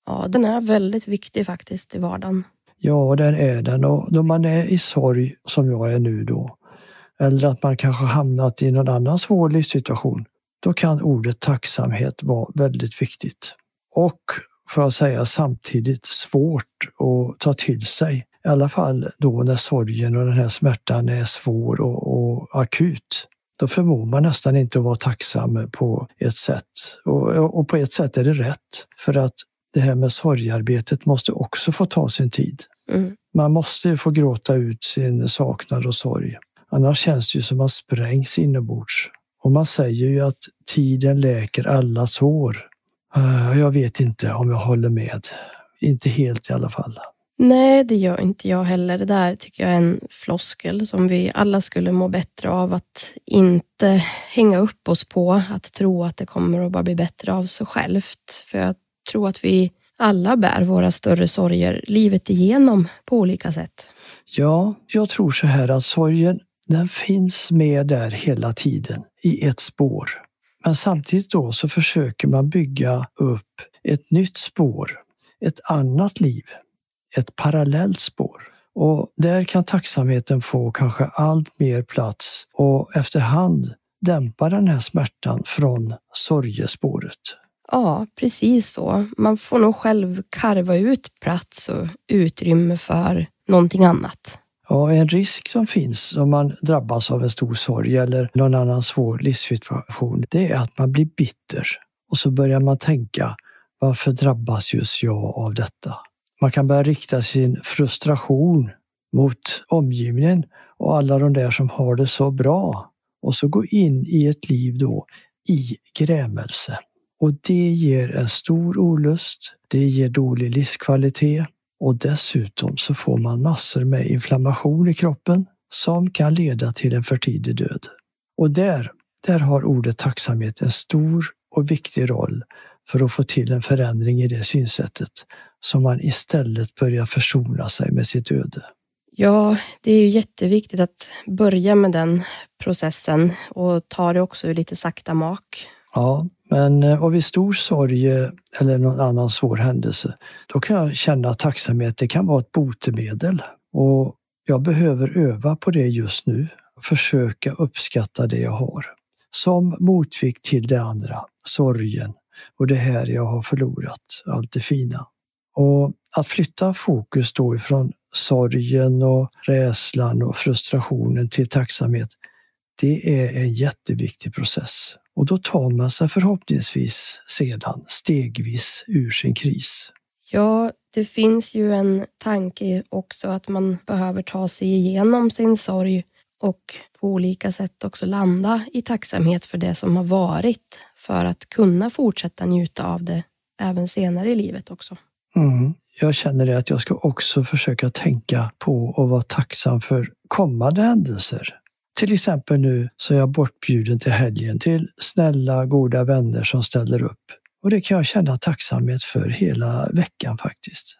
Ja, 0.07 0.27
den 0.29 0.45
är 0.45 0.61
väldigt 0.61 1.09
viktig 1.09 1.47
faktiskt 1.47 1.95
i 1.95 1.99
vardagen. 1.99 2.45
Ja, 2.79 3.15
den 3.17 3.35
är 3.35 3.63
den. 3.63 3.85
Och 3.85 4.13
då 4.13 4.23
man 4.23 4.45
är 4.45 4.65
i 4.65 4.79
sorg, 4.79 5.35
som 5.45 5.71
jag 5.71 5.93
är 5.93 5.99
nu 5.99 6.25
då, 6.25 6.57
eller 7.21 7.49
att 7.49 7.63
man 7.63 7.77
kanske 7.77 8.05
hamnat 8.05 8.63
i 8.63 8.71
någon 8.71 8.89
annan 8.89 9.19
svår 9.19 9.51
livssituation, 9.51 10.25
då 10.63 10.73
kan 10.73 11.03
ordet 11.03 11.41
tacksamhet 11.41 12.23
vara 12.23 12.51
väldigt 12.55 13.03
viktigt. 13.03 13.55
Och 13.95 14.21
får 14.71 14.83
jag 14.83 14.93
säga 14.93 15.25
samtidigt 15.25 16.07
svårt 16.07 16.65
att 16.99 17.39
ta 17.39 17.55
till 17.55 17.87
sig. 17.87 18.27
I 18.45 18.49
alla 18.49 18.69
fall 18.69 19.09
då 19.19 19.43
när 19.43 19.57
sorgen 19.57 20.17
och 20.17 20.27
den 20.27 20.35
här 20.35 20.49
smärtan 20.49 21.09
är 21.09 21.25
svår 21.25 21.81
och, 21.81 22.37
och 22.37 22.49
akut. 22.53 23.29
Då 23.59 23.69
förmår 23.69 24.07
man 24.07 24.23
nästan 24.23 24.57
inte 24.57 24.79
att 24.79 24.85
vara 24.85 24.97
tacksam 24.97 25.71
på 25.73 26.09
ett 26.19 26.37
sätt. 26.37 26.65
Och, 27.05 27.59
och 27.59 27.69
på 27.69 27.77
ett 27.77 27.93
sätt 27.93 28.17
är 28.17 28.25
det 28.25 28.33
rätt. 28.33 28.87
För 28.99 29.17
att 29.17 29.35
det 29.75 29.81
här 29.81 29.95
med 29.95 30.13
sorgarbetet 30.13 31.07
måste 31.07 31.33
också 31.33 31.73
få 31.73 31.87
ta 31.87 32.09
sin 32.09 32.31
tid. 32.31 32.63
Mm. 32.93 33.17
Man 33.35 33.53
måste 33.53 33.97
få 33.97 34.11
gråta 34.11 34.55
ut 34.55 34.85
sin 34.85 35.29
saknad 35.29 35.87
och 35.87 35.95
sorg. 35.95 36.37
Annars 36.71 36.99
känns 36.99 37.33
det 37.33 37.39
ju 37.39 37.43
som 37.43 37.59
man 37.59 37.69
sprängs 37.69 38.39
inombords. 38.39 39.09
Och 39.43 39.53
man 39.53 39.67
säger 39.67 40.07
ju 40.07 40.21
att 40.21 40.39
tiden 40.67 41.21
läker 41.21 41.69
alla 41.69 42.07
sår. 42.07 42.67
Eh, 43.17 43.59
jag 43.59 43.71
vet 43.71 44.01
inte 44.01 44.33
om 44.33 44.51
jag 44.51 44.59
håller 44.59 44.89
med. 44.89 45.27
Inte 45.81 46.11
helt 46.11 46.51
i 46.51 46.53
alla 46.53 46.71
fall. 46.71 47.01
Nej, 47.39 47.85
det 47.85 47.97
gör 47.97 48.21
inte 48.21 48.49
jag 48.49 48.65
heller. 48.65 48.99
Det 48.99 49.05
där 49.05 49.37
tycker 49.37 49.63
jag 49.63 49.73
är 49.73 49.77
en 49.77 50.01
floskel 50.11 50.87
som 50.87 51.09
vi 51.09 51.33
alla 51.35 51.61
skulle 51.61 51.93
må 51.93 52.09
bättre 52.09 52.51
av 52.51 52.75
att 52.75 53.13
inte 53.27 54.05
hänga 54.35 54.59
upp 54.59 54.89
oss 54.89 55.05
på. 55.05 55.43
Att 55.51 55.73
tro 55.73 56.05
att 56.05 56.17
det 56.17 56.27
kommer 56.27 56.67
att 56.67 56.73
bara 56.73 56.83
bli 56.83 56.95
bättre 56.95 57.33
av 57.33 57.45
sig 57.45 57.67
självt. 57.67 58.45
För 58.47 58.59
jag 58.59 58.75
tror 59.13 59.29
att 59.29 59.45
vi 59.45 59.73
alla 59.99 60.37
bär 60.37 60.63
våra 60.63 60.91
större 60.91 61.29
sorger 61.29 61.85
livet 61.87 62.31
igenom 62.31 62.89
på 63.05 63.19
olika 63.19 63.53
sätt. 63.53 63.87
Ja, 64.25 64.75
jag 64.87 65.09
tror 65.09 65.31
så 65.31 65.47
här 65.47 65.69
att 65.69 65.85
sorgen 65.85 66.41
den 66.71 66.89
finns 66.89 67.51
med 67.51 67.87
där 67.87 68.11
hela 68.11 68.53
tiden 68.53 69.03
i 69.23 69.47
ett 69.47 69.61
spår. 69.61 70.11
Men 70.65 70.77
samtidigt 70.77 71.31
då 71.31 71.53
så 71.53 71.69
försöker 71.69 72.29
man 72.29 72.49
bygga 72.49 73.07
upp 73.21 73.61
ett 73.85 74.11
nytt 74.11 74.37
spår, 74.37 74.91
ett 75.45 75.61
annat 75.71 76.21
liv, 76.21 76.45
ett 77.19 77.37
parallellt 77.37 78.01
spår. 78.01 78.43
Och 78.75 79.09
där 79.17 79.45
kan 79.45 79.65
tacksamheten 79.65 80.43
få 80.43 80.73
kanske 80.73 81.05
allt 81.05 81.59
mer 81.59 81.83
plats 81.83 82.47
och 82.55 82.97
efterhand 82.97 83.75
dämpa 84.01 84.49
den 84.49 84.69
här 84.69 84.81
smärtan 84.81 85.43
från 85.47 85.95
sorgespåret. 86.13 87.37
Ja, 87.73 88.07
precis 88.17 88.71
så. 88.71 89.07
Man 89.17 89.37
får 89.37 89.59
nog 89.59 89.77
själv 89.77 90.23
karva 90.31 90.77
ut 90.77 91.21
plats 91.21 91.69
och 91.69 91.87
utrymme 92.09 92.77
för 92.77 93.27
någonting 93.49 93.85
annat. 93.85 94.40
Ja, 94.73 94.93
en 94.93 95.09
risk 95.09 95.49
som 95.49 95.67
finns 95.67 96.17
om 96.17 96.31
man 96.31 96.53
drabbas 96.63 97.11
av 97.11 97.23
en 97.23 97.31
stor 97.31 97.55
sorg 97.55 97.97
eller 97.97 98.31
någon 98.35 98.55
annan 98.55 98.83
svår 98.83 99.19
livssituation, 99.19 100.25
det 100.29 100.53
är 100.53 100.57
att 100.57 100.79
man 100.79 100.93
blir 100.93 101.05
bitter. 101.05 101.67
Och 102.11 102.19
så 102.19 102.31
börjar 102.31 102.61
man 102.61 102.79
tänka, 102.79 103.37
varför 103.79 104.13
drabbas 104.13 104.75
just 104.75 105.03
jag 105.03 105.39
av 105.39 105.55
detta? 105.55 105.95
Man 106.41 106.53
kan 106.53 106.67
börja 106.67 106.83
rikta 106.83 107.23
sin 107.23 107.61
frustration 107.65 108.71
mot 109.13 109.65
omgivningen 109.69 110.45
och 110.79 110.97
alla 110.97 111.19
de 111.19 111.33
där 111.33 111.51
som 111.51 111.69
har 111.71 111.97
det 111.97 112.07
så 112.07 112.31
bra. 112.31 112.91
Och 113.23 113.35
så 113.35 113.49
gå 113.49 113.65
in 113.65 114.05
i 114.07 114.27
ett 114.27 114.49
liv 114.51 114.79
då 114.79 115.07
i 115.49 115.77
grämelse. 115.99 116.79
Och 117.21 117.33
det 117.49 117.71
ger 117.71 118.17
en 118.17 118.29
stor 118.29 118.79
olust, 118.79 119.55
det 119.69 119.85
ger 119.85 120.09
dålig 120.09 120.57
livskvalitet 120.57 121.47
och 121.81 121.97
dessutom 121.97 122.77
så 122.77 122.95
får 122.95 123.19
man 123.19 123.43
massor 123.43 123.85
med 123.85 124.07
inflammation 124.07 124.89
i 124.89 124.95
kroppen 124.95 125.47
som 125.73 126.11
kan 126.11 126.35
leda 126.35 126.73
till 126.73 126.95
en 126.95 127.05
för 127.05 127.17
tidig 127.17 127.57
död. 127.57 127.87
Och 128.39 128.51
där, 128.51 128.91
där 129.27 129.39
har 129.39 129.65
ordet 129.65 129.99
tacksamhet 129.99 130.63
en 130.63 130.71
stor 130.71 131.27
och 131.57 131.71
viktig 131.71 132.11
roll 132.11 132.45
för 132.89 133.05
att 133.05 133.13
få 133.13 133.23
till 133.23 133.53
en 133.53 133.63
förändring 133.63 134.21
i 134.21 134.29
det 134.29 134.45
synsättet 134.45 135.13
så 135.61 135.81
man 135.81 136.01
istället 136.01 136.75
börjar 136.75 137.07
försona 137.07 137.69
sig 137.69 137.93
med 137.93 138.07
sitt 138.07 138.33
öde. 138.33 138.63
Ja, 139.13 139.57
det 139.81 139.93
är 139.93 140.01
ju 140.01 140.09
jätteviktigt 140.09 140.81
att 140.81 141.09
börja 141.27 141.75
med 141.75 141.93
den 141.93 142.23
processen 142.63 143.33
och 143.51 143.89
ta 143.89 144.13
det 144.13 144.21
också 144.21 144.53
lite 144.53 144.77
sakta 144.77 145.15
mak. 145.15 145.67
Ja, 145.95 146.27
men 146.51 146.83
eh, 146.83 147.05
och 147.05 147.15
vid 147.15 147.25
stor 147.25 147.53
sorg 147.53 148.13
eh, 148.13 148.29
eller 148.61 148.79
någon 148.79 149.01
annan 149.01 149.31
svår 149.31 149.57
händelse, 149.57 150.17
då 150.53 150.61
kan 150.61 150.77
jag 150.77 150.97
känna 150.97 151.29
att 151.29 151.39
tacksamhet 151.39 151.97
det 151.97 152.09
kan 152.09 152.27
vara 152.27 152.41
ett 152.41 152.53
botemedel. 152.53 153.43
Och 153.73 154.15
jag 154.47 154.63
behöver 154.63 155.19
öva 155.19 155.57
på 155.57 155.71
det 155.71 155.87
just 155.87 156.27
nu. 156.27 156.49
Försöka 156.83 157.53
uppskatta 157.53 158.27
det 158.27 158.39
jag 158.39 158.51
har. 158.51 158.87
Som 159.31 159.77
motvikt 159.81 160.45
till 160.45 160.67
det 160.67 160.83
andra, 160.83 161.25
sorgen 161.45 162.15
och 162.59 162.67
det 162.67 162.75
här 162.75 163.07
jag 163.07 163.27
har 163.27 163.43
förlorat, 163.43 164.23
allt 164.27 164.53
det 164.53 164.61
fina. 164.61 165.07
Och 165.55 165.93
att 166.17 166.27
flytta 166.27 166.75
fokus 166.75 167.33
då 167.33 167.55
ifrån 167.55 167.93
sorgen 168.15 169.03
och 169.03 169.31
rädslan 169.47 170.23
och 170.23 170.37
frustrationen 170.37 171.29
till 171.29 171.49
tacksamhet, 171.49 172.09
det 172.81 173.23
är 173.23 173.41
en 173.41 173.53
jätteviktig 173.53 174.35
process. 174.35 174.97
Och 175.17 175.27
då 175.27 175.39
tar 175.39 175.71
man 175.71 175.91
sig 175.91 176.09
förhoppningsvis 176.09 177.21
sedan 177.27 177.85
stegvis 177.87 178.85
ur 178.87 179.11
sin 179.11 179.35
kris. 179.35 179.93
Ja, 180.31 180.73
det 180.95 181.05
finns 181.05 181.55
ju 181.55 181.75
en 181.75 182.07
tanke 182.19 182.83
också 182.89 183.29
att 183.29 183.49
man 183.49 183.79
behöver 183.87 184.23
ta 184.23 184.49
sig 184.49 184.69
igenom 184.75 185.31
sin 185.31 185.57
sorg 185.57 186.05
och 186.43 186.61
på 187.01 187.09
olika 187.09 187.53
sätt 187.53 187.85
också 187.85 188.07
landa 188.07 188.65
i 188.73 188.83
tacksamhet 188.83 189.45
för 189.45 189.59
det 189.59 189.75
som 189.75 189.97
har 189.97 190.05
varit 190.05 190.79
för 190.97 191.25
att 191.25 191.49
kunna 191.49 191.91
fortsätta 191.91 192.47
njuta 192.47 192.87
av 192.87 193.05
det 193.05 193.23
även 193.61 193.89
senare 193.89 194.31
i 194.31 194.35
livet 194.35 194.71
också. 194.71 194.97
Mm. 195.37 195.75
Jag 196.01 196.15
känner 196.15 196.47
det 196.47 196.59
att 196.59 196.71
jag 196.71 196.81
ska 196.81 196.95
också 196.95 197.45
försöka 197.45 197.91
tänka 197.91 198.53
på 198.59 198.85
och 198.85 199.09
vara 199.09 199.23
tacksam 199.23 199.81
för 199.81 200.09
kommande 200.29 200.83
händelser. 200.83 201.60
Till 202.01 202.13
exempel 202.13 202.61
nu 202.61 202.89
så 202.97 203.15
är 203.15 203.19
jag 203.19 203.31
bortbjuden 203.31 203.99
till 203.99 204.13
helgen 204.13 204.59
till 204.59 204.89
snälla, 205.01 205.67
goda 205.67 206.05
vänner 206.05 206.45
som 206.45 206.63
ställer 206.63 207.03
upp. 207.03 207.19
Och 207.63 207.71
det 207.71 207.81
kan 207.81 207.97
jag 207.97 208.07
känna 208.07 208.37
tacksamhet 208.37 209.05
för 209.05 209.29
hela 209.29 209.89
veckan 209.93 210.39
faktiskt. 210.39 211.00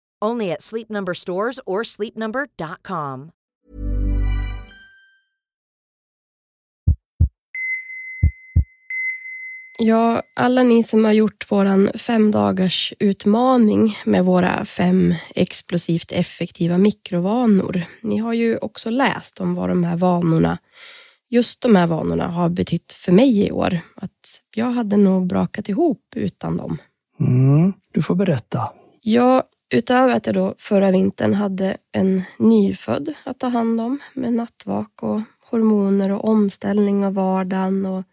Only 0.25 0.51
at 0.51 0.61
Sleep 0.61 0.89
Number 0.89 1.13
stores 1.13 1.59
or 1.65 1.83
sleepnumber.com. 1.83 3.31
Ja, 9.83 10.21
alla 10.35 10.63
ni 10.63 10.83
som 10.83 11.05
har 11.05 11.11
gjort 11.11 11.51
våran 11.51 11.89
fem 11.95 12.31
dagars 12.31 12.93
utmaning 12.99 13.97
med 14.05 14.25
våra 14.25 14.65
fem 14.65 15.13
explosivt 15.35 16.11
effektiva 16.11 16.77
mikrovanor. 16.77 17.83
Ni 18.01 18.17
har 18.17 18.33
ju 18.33 18.57
också 18.57 18.89
läst 18.89 19.39
om 19.39 19.55
vad 19.55 19.69
de 19.69 19.83
här 19.83 19.97
vanorna, 19.97 20.57
just 21.29 21.61
de 21.61 21.75
här 21.75 21.87
vanorna 21.87 22.27
har 22.27 22.49
betytt 22.49 22.93
för 22.93 23.11
mig 23.11 23.47
i 23.47 23.51
år. 23.51 23.79
Att 23.95 24.41
jag 24.55 24.71
hade 24.71 24.97
nog 24.97 25.27
brakat 25.27 25.69
ihop 25.69 26.03
utan 26.15 26.57
dem. 26.57 26.77
Mm, 27.19 27.73
du 27.91 28.01
får 28.01 28.15
berätta. 28.15 28.71
Ja, 29.01 29.43
Utöver 29.73 30.13
att 30.13 30.25
jag 30.25 30.35
då 30.35 30.55
förra 30.57 30.91
vintern 30.91 31.33
hade 31.33 31.77
en 31.91 32.23
nyfödd 32.39 33.13
att 33.23 33.39
ta 33.39 33.47
hand 33.47 33.81
om 33.81 33.99
med 34.13 34.33
nattvak 34.33 35.03
och 35.03 35.21
hormoner 35.49 36.11
och 36.11 36.25
omställning 36.25 37.05
av 37.05 37.13
vardagen 37.13 37.85
och 37.85 38.03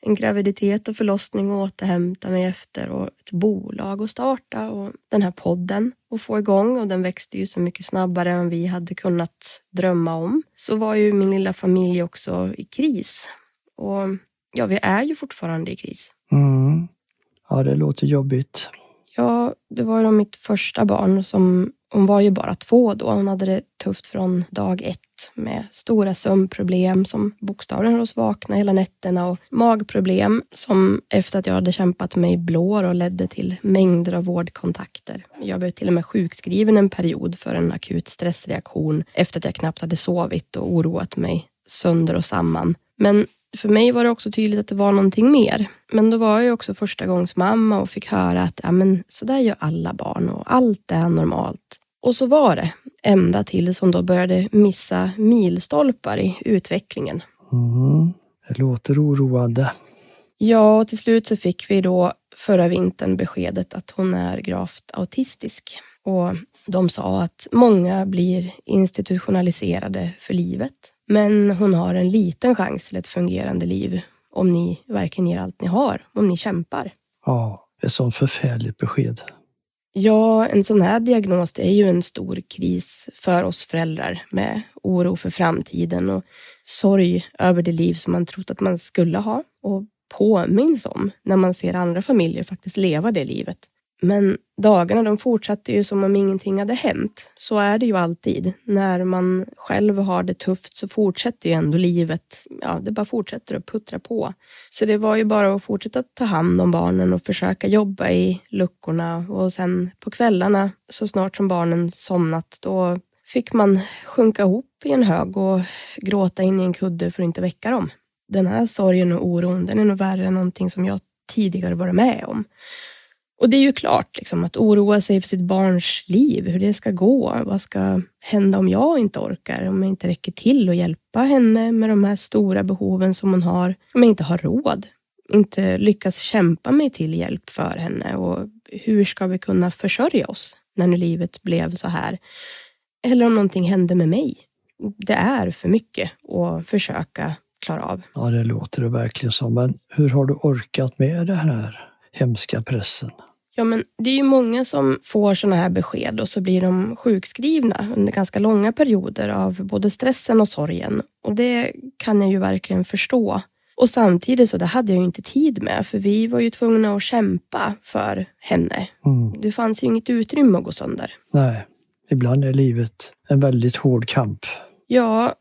en 0.00 0.14
graviditet 0.14 0.88
och 0.88 0.96
förlossning 0.96 1.50
att 1.50 1.72
återhämta 1.72 2.28
mig 2.28 2.44
efter 2.44 2.88
och 2.88 3.06
ett 3.06 3.32
bolag 3.32 4.02
att 4.02 4.10
starta 4.10 4.70
och 4.70 4.92
den 5.08 5.22
här 5.22 5.30
podden 5.30 5.92
att 6.10 6.22
få 6.22 6.38
igång 6.38 6.78
och 6.78 6.88
den 6.88 7.02
växte 7.02 7.38
ju 7.38 7.46
så 7.46 7.60
mycket 7.60 7.86
snabbare 7.86 8.30
än 8.30 8.48
vi 8.48 8.66
hade 8.66 8.94
kunnat 8.94 9.62
drömma 9.70 10.14
om. 10.14 10.42
Så 10.56 10.76
var 10.76 10.94
ju 10.94 11.12
min 11.12 11.30
lilla 11.30 11.52
familj 11.52 12.02
också 12.02 12.54
i 12.58 12.64
kris. 12.64 13.28
Och 13.76 14.02
ja, 14.52 14.66
vi 14.66 14.78
är 14.82 15.02
ju 15.02 15.16
fortfarande 15.16 15.70
i 15.70 15.76
kris. 15.76 16.10
Mm. 16.32 16.88
Ja, 17.48 17.62
det 17.62 17.74
låter 17.74 18.06
jobbigt. 18.06 18.70
Ja, 19.16 19.54
det 19.70 19.82
var 19.82 20.04
då 20.04 20.10
mitt 20.10 20.36
första 20.36 20.84
barn. 20.84 21.24
Som, 21.24 21.72
hon 21.92 22.06
var 22.06 22.20
ju 22.20 22.30
bara 22.30 22.54
två 22.54 22.94
då. 22.94 23.10
Hon 23.10 23.28
hade 23.28 23.46
det 23.46 23.60
tufft 23.84 24.06
från 24.06 24.44
dag 24.50 24.82
ett 24.82 25.00
med 25.34 25.64
stora 25.70 26.14
sömnproblem 26.14 27.04
som 27.04 27.34
bokstavligen 27.40 27.92
höll 27.92 28.02
oss 28.02 28.16
vakna 28.16 28.56
hela 28.56 28.72
nätterna 28.72 29.28
och 29.28 29.38
magproblem 29.50 30.42
som 30.54 31.00
efter 31.08 31.38
att 31.38 31.46
jag 31.46 31.54
hade 31.54 31.72
kämpat 31.72 32.16
mig 32.16 32.36
blå 32.36 32.88
och 32.88 32.94
ledde 32.94 33.26
till 33.26 33.56
mängder 33.62 34.12
av 34.12 34.24
vårdkontakter. 34.24 35.24
Jag 35.42 35.60
blev 35.60 35.70
till 35.70 35.88
och 35.88 35.94
med 35.94 36.06
sjukskriven 36.06 36.76
en 36.76 36.90
period 36.90 37.38
för 37.38 37.54
en 37.54 37.72
akut 37.72 38.08
stressreaktion 38.08 39.04
efter 39.14 39.40
att 39.40 39.44
jag 39.44 39.54
knappt 39.54 39.80
hade 39.80 39.96
sovit 39.96 40.56
och 40.56 40.72
oroat 40.72 41.16
mig 41.16 41.46
sönder 41.66 42.14
och 42.14 42.24
samman. 42.24 42.74
Men 42.96 43.26
för 43.56 43.68
mig 43.68 43.92
var 43.92 44.04
det 44.04 44.10
också 44.10 44.30
tydligt 44.30 44.60
att 44.60 44.66
det 44.66 44.74
var 44.74 44.92
någonting 44.92 45.30
mer. 45.32 45.66
Men 45.92 46.10
då 46.10 46.16
var 46.16 46.40
jag 46.40 46.54
också 46.54 46.74
första 46.74 47.06
gångs 47.06 47.36
mamma 47.36 47.80
och 47.80 47.90
fick 47.90 48.06
höra 48.06 48.42
att 48.42 48.60
ja, 48.62 48.70
men 48.70 49.04
så 49.08 49.24
där 49.24 49.38
gör 49.38 49.56
alla 49.58 49.94
barn 49.94 50.28
och 50.28 50.52
allt 50.52 50.92
är 50.92 51.08
normalt. 51.08 51.60
Och 52.02 52.16
så 52.16 52.26
var 52.26 52.56
det, 52.56 52.72
ända 53.02 53.44
till 53.44 53.74
som 53.74 53.90
då 53.90 54.02
började 54.02 54.48
missa 54.52 55.10
milstolpar 55.16 56.18
i 56.18 56.38
utvecklingen. 56.40 57.22
Mm, 57.52 58.12
det 58.48 58.58
låter 58.58 59.04
oroande. 59.04 59.72
Ja, 60.38 60.80
och 60.80 60.88
till 60.88 60.98
slut 60.98 61.26
så 61.26 61.36
fick 61.36 61.70
vi 61.70 61.80
då 61.80 62.12
förra 62.36 62.68
vintern 62.68 63.16
beskedet 63.16 63.74
att 63.74 63.90
hon 63.90 64.14
är 64.14 64.38
gravt 64.38 64.90
autistisk. 64.92 65.78
Och 66.02 66.34
de 66.66 66.88
sa 66.88 67.22
att 67.22 67.46
många 67.52 68.06
blir 68.06 68.52
institutionaliserade 68.64 70.12
för 70.18 70.34
livet. 70.34 70.72
Men 71.10 71.50
hon 71.50 71.74
har 71.74 71.94
en 71.94 72.10
liten 72.10 72.54
chans 72.54 72.88
till 72.88 72.96
ett 72.96 73.06
fungerande 73.06 73.66
liv 73.66 74.00
om 74.30 74.52
ni 74.52 74.80
verkligen 74.88 75.28
ger 75.28 75.38
allt 75.38 75.60
ni 75.60 75.68
har, 75.68 76.02
om 76.14 76.28
ni 76.28 76.36
kämpar. 76.36 76.92
Ja, 77.26 77.68
ett 77.82 77.92
sånt 77.92 78.14
förfärligt 78.14 78.76
besked. 78.76 79.20
Ja, 79.92 80.46
en 80.46 80.64
sån 80.64 80.82
här 80.82 81.00
diagnos 81.00 81.58
är 81.58 81.72
ju 81.72 81.88
en 81.88 82.02
stor 82.02 82.38
kris 82.56 83.08
för 83.14 83.44
oss 83.44 83.66
föräldrar 83.66 84.22
med 84.30 84.62
oro 84.82 85.16
för 85.16 85.30
framtiden 85.30 86.10
och 86.10 86.24
sorg 86.64 87.24
över 87.38 87.62
det 87.62 87.72
liv 87.72 87.94
som 87.94 88.12
man 88.12 88.26
trott 88.26 88.50
att 88.50 88.60
man 88.60 88.78
skulle 88.78 89.18
ha 89.18 89.42
och 89.62 89.84
påminns 90.18 90.86
om 90.86 91.10
när 91.22 91.36
man 91.36 91.54
ser 91.54 91.74
andra 91.74 92.02
familjer 92.02 92.42
faktiskt 92.42 92.76
leva 92.76 93.12
det 93.12 93.24
livet. 93.24 93.58
Men 94.02 94.38
dagarna 94.62 95.02
de 95.02 95.18
fortsatte 95.18 95.72
ju 95.72 95.84
som 95.84 96.04
om 96.04 96.16
ingenting 96.16 96.58
hade 96.58 96.74
hänt. 96.74 97.32
Så 97.38 97.58
är 97.58 97.78
det 97.78 97.86
ju 97.86 97.96
alltid. 97.96 98.52
När 98.64 99.04
man 99.04 99.46
själv 99.56 99.98
har 99.98 100.22
det 100.22 100.38
tufft 100.38 100.76
så 100.76 100.88
fortsätter 100.88 101.48
ju 101.48 101.54
ändå 101.54 101.78
livet. 101.78 102.46
Ja, 102.60 102.78
det 102.82 102.92
bara 102.92 103.04
fortsätter 103.04 103.56
att 103.56 103.66
puttra 103.66 103.98
på. 103.98 104.34
Så 104.70 104.84
det 104.84 104.96
var 104.96 105.16
ju 105.16 105.24
bara 105.24 105.54
att 105.54 105.62
fortsätta 105.62 106.02
ta 106.02 106.24
hand 106.24 106.60
om 106.60 106.70
barnen 106.70 107.12
och 107.12 107.22
försöka 107.22 107.66
jobba 107.66 108.10
i 108.10 108.40
luckorna 108.50 109.16
och 109.28 109.52
sen 109.52 109.90
på 110.00 110.10
kvällarna 110.10 110.70
så 110.90 111.08
snart 111.08 111.36
som 111.36 111.48
barnen 111.48 111.92
somnat 111.92 112.58
då 112.62 112.96
fick 113.26 113.52
man 113.52 113.80
sjunka 114.06 114.42
ihop 114.42 114.66
i 114.84 114.92
en 114.92 115.02
hög 115.02 115.36
och 115.36 115.60
gråta 115.96 116.42
in 116.42 116.60
i 116.60 116.64
en 116.64 116.72
kudde 116.72 117.10
för 117.10 117.22
att 117.22 117.24
inte 117.24 117.40
väcka 117.40 117.70
dem. 117.70 117.90
Den 118.28 118.46
här 118.46 118.66
sorgen 118.66 119.12
och 119.12 119.26
oron, 119.26 119.66
den 119.66 119.78
är 119.78 119.84
nog 119.84 119.98
värre 119.98 120.26
än 120.26 120.34
någonting 120.34 120.70
som 120.70 120.84
jag 120.84 121.00
tidigare 121.34 121.74
varit 121.74 121.94
med 121.94 122.24
om. 122.28 122.44
Och 123.40 123.50
det 123.50 123.56
är 123.56 123.60
ju 123.60 123.72
klart 123.72 124.18
liksom, 124.18 124.44
att 124.44 124.56
oroa 124.56 125.00
sig 125.00 125.20
för 125.20 125.28
sitt 125.28 125.40
barns 125.40 126.04
liv, 126.06 126.48
hur 126.48 126.60
det 126.60 126.74
ska 126.74 126.90
gå. 126.90 127.36
Vad 127.44 127.60
ska 127.60 128.02
hända 128.20 128.58
om 128.58 128.68
jag 128.68 128.98
inte 128.98 129.18
orkar? 129.18 129.66
Om 129.66 129.82
jag 129.82 129.90
inte 129.90 130.08
räcker 130.08 130.32
till 130.32 130.68
att 130.68 130.76
hjälpa 130.76 131.20
henne 131.20 131.72
med 131.72 131.88
de 131.88 132.04
här 132.04 132.16
stora 132.16 132.62
behoven 132.62 133.14
som 133.14 133.30
hon 133.30 133.42
har. 133.42 133.74
Om 133.94 134.02
jag 134.02 134.10
inte 134.10 134.24
har 134.24 134.38
råd. 134.38 134.86
Inte 135.32 135.78
lyckas 135.78 136.18
kämpa 136.18 136.72
mig 136.72 136.90
till 136.90 137.14
hjälp 137.14 137.50
för 137.50 137.76
henne. 137.78 138.16
Och 138.16 138.48
hur 138.72 139.04
ska 139.04 139.26
vi 139.26 139.38
kunna 139.38 139.70
försörja 139.70 140.26
oss 140.26 140.56
när 140.76 140.86
nu 140.86 140.96
livet 140.96 141.42
blev 141.42 141.74
så 141.74 141.88
här? 141.88 142.18
Eller 143.06 143.26
om 143.26 143.34
någonting 143.34 143.70
hände 143.70 143.94
med 143.94 144.08
mig. 144.08 144.38
Det 144.96 145.12
är 145.12 145.50
för 145.50 145.68
mycket 145.68 146.10
att 146.28 146.66
försöka 146.66 147.36
klara 147.64 147.82
av. 147.82 148.02
Ja, 148.14 148.30
det 148.30 148.44
låter 148.44 148.82
det 148.82 148.88
verkligen 148.88 149.32
som. 149.32 149.54
Men 149.54 149.74
hur 149.88 150.08
har 150.08 150.26
du 150.26 150.34
orkat 150.34 150.98
med 150.98 151.26
den 151.26 151.36
här 151.36 151.88
hemska 152.12 152.62
pressen? 152.62 153.10
Ja, 153.60 153.64
men 153.64 153.84
det 153.98 154.10
är 154.10 154.14
ju 154.14 154.22
många 154.22 154.64
som 154.64 154.98
får 155.02 155.34
sådana 155.34 155.56
här 155.56 155.70
besked 155.70 156.20
och 156.20 156.28
så 156.28 156.40
blir 156.40 156.60
de 156.60 156.96
sjukskrivna 156.96 157.86
under 157.96 158.12
ganska 158.12 158.38
långa 158.38 158.72
perioder 158.72 159.28
av 159.28 159.64
både 159.64 159.90
stressen 159.90 160.40
och 160.40 160.48
sorgen. 160.48 161.02
Och 161.24 161.34
det 161.34 161.72
kan 161.96 162.20
jag 162.20 162.30
ju 162.30 162.38
verkligen 162.38 162.84
förstå. 162.84 163.40
Och 163.76 163.90
samtidigt 163.90 164.50
så 164.50 164.56
det 164.56 164.66
hade 164.66 164.92
jag 164.92 164.98
ju 164.98 165.04
inte 165.04 165.22
tid 165.22 165.62
med 165.62 165.86
för 165.86 165.98
vi 165.98 166.26
var 166.26 166.40
ju 166.40 166.50
tvungna 166.50 166.96
att 166.96 167.02
kämpa 167.02 167.74
för 167.82 168.26
henne. 168.38 168.88
Mm. 169.06 169.40
Det 169.40 169.52
fanns 169.52 169.82
ju 169.82 169.86
inget 169.86 170.10
utrymme 170.10 170.58
att 170.58 170.64
gå 170.64 170.72
sönder. 170.72 171.12
Nej, 171.32 171.66
ibland 172.10 172.44
är 172.44 172.52
livet 172.52 173.12
en 173.28 173.40
väldigt 173.40 173.76
hård 173.76 174.08
kamp. 174.08 174.40
Ja, 174.86 175.34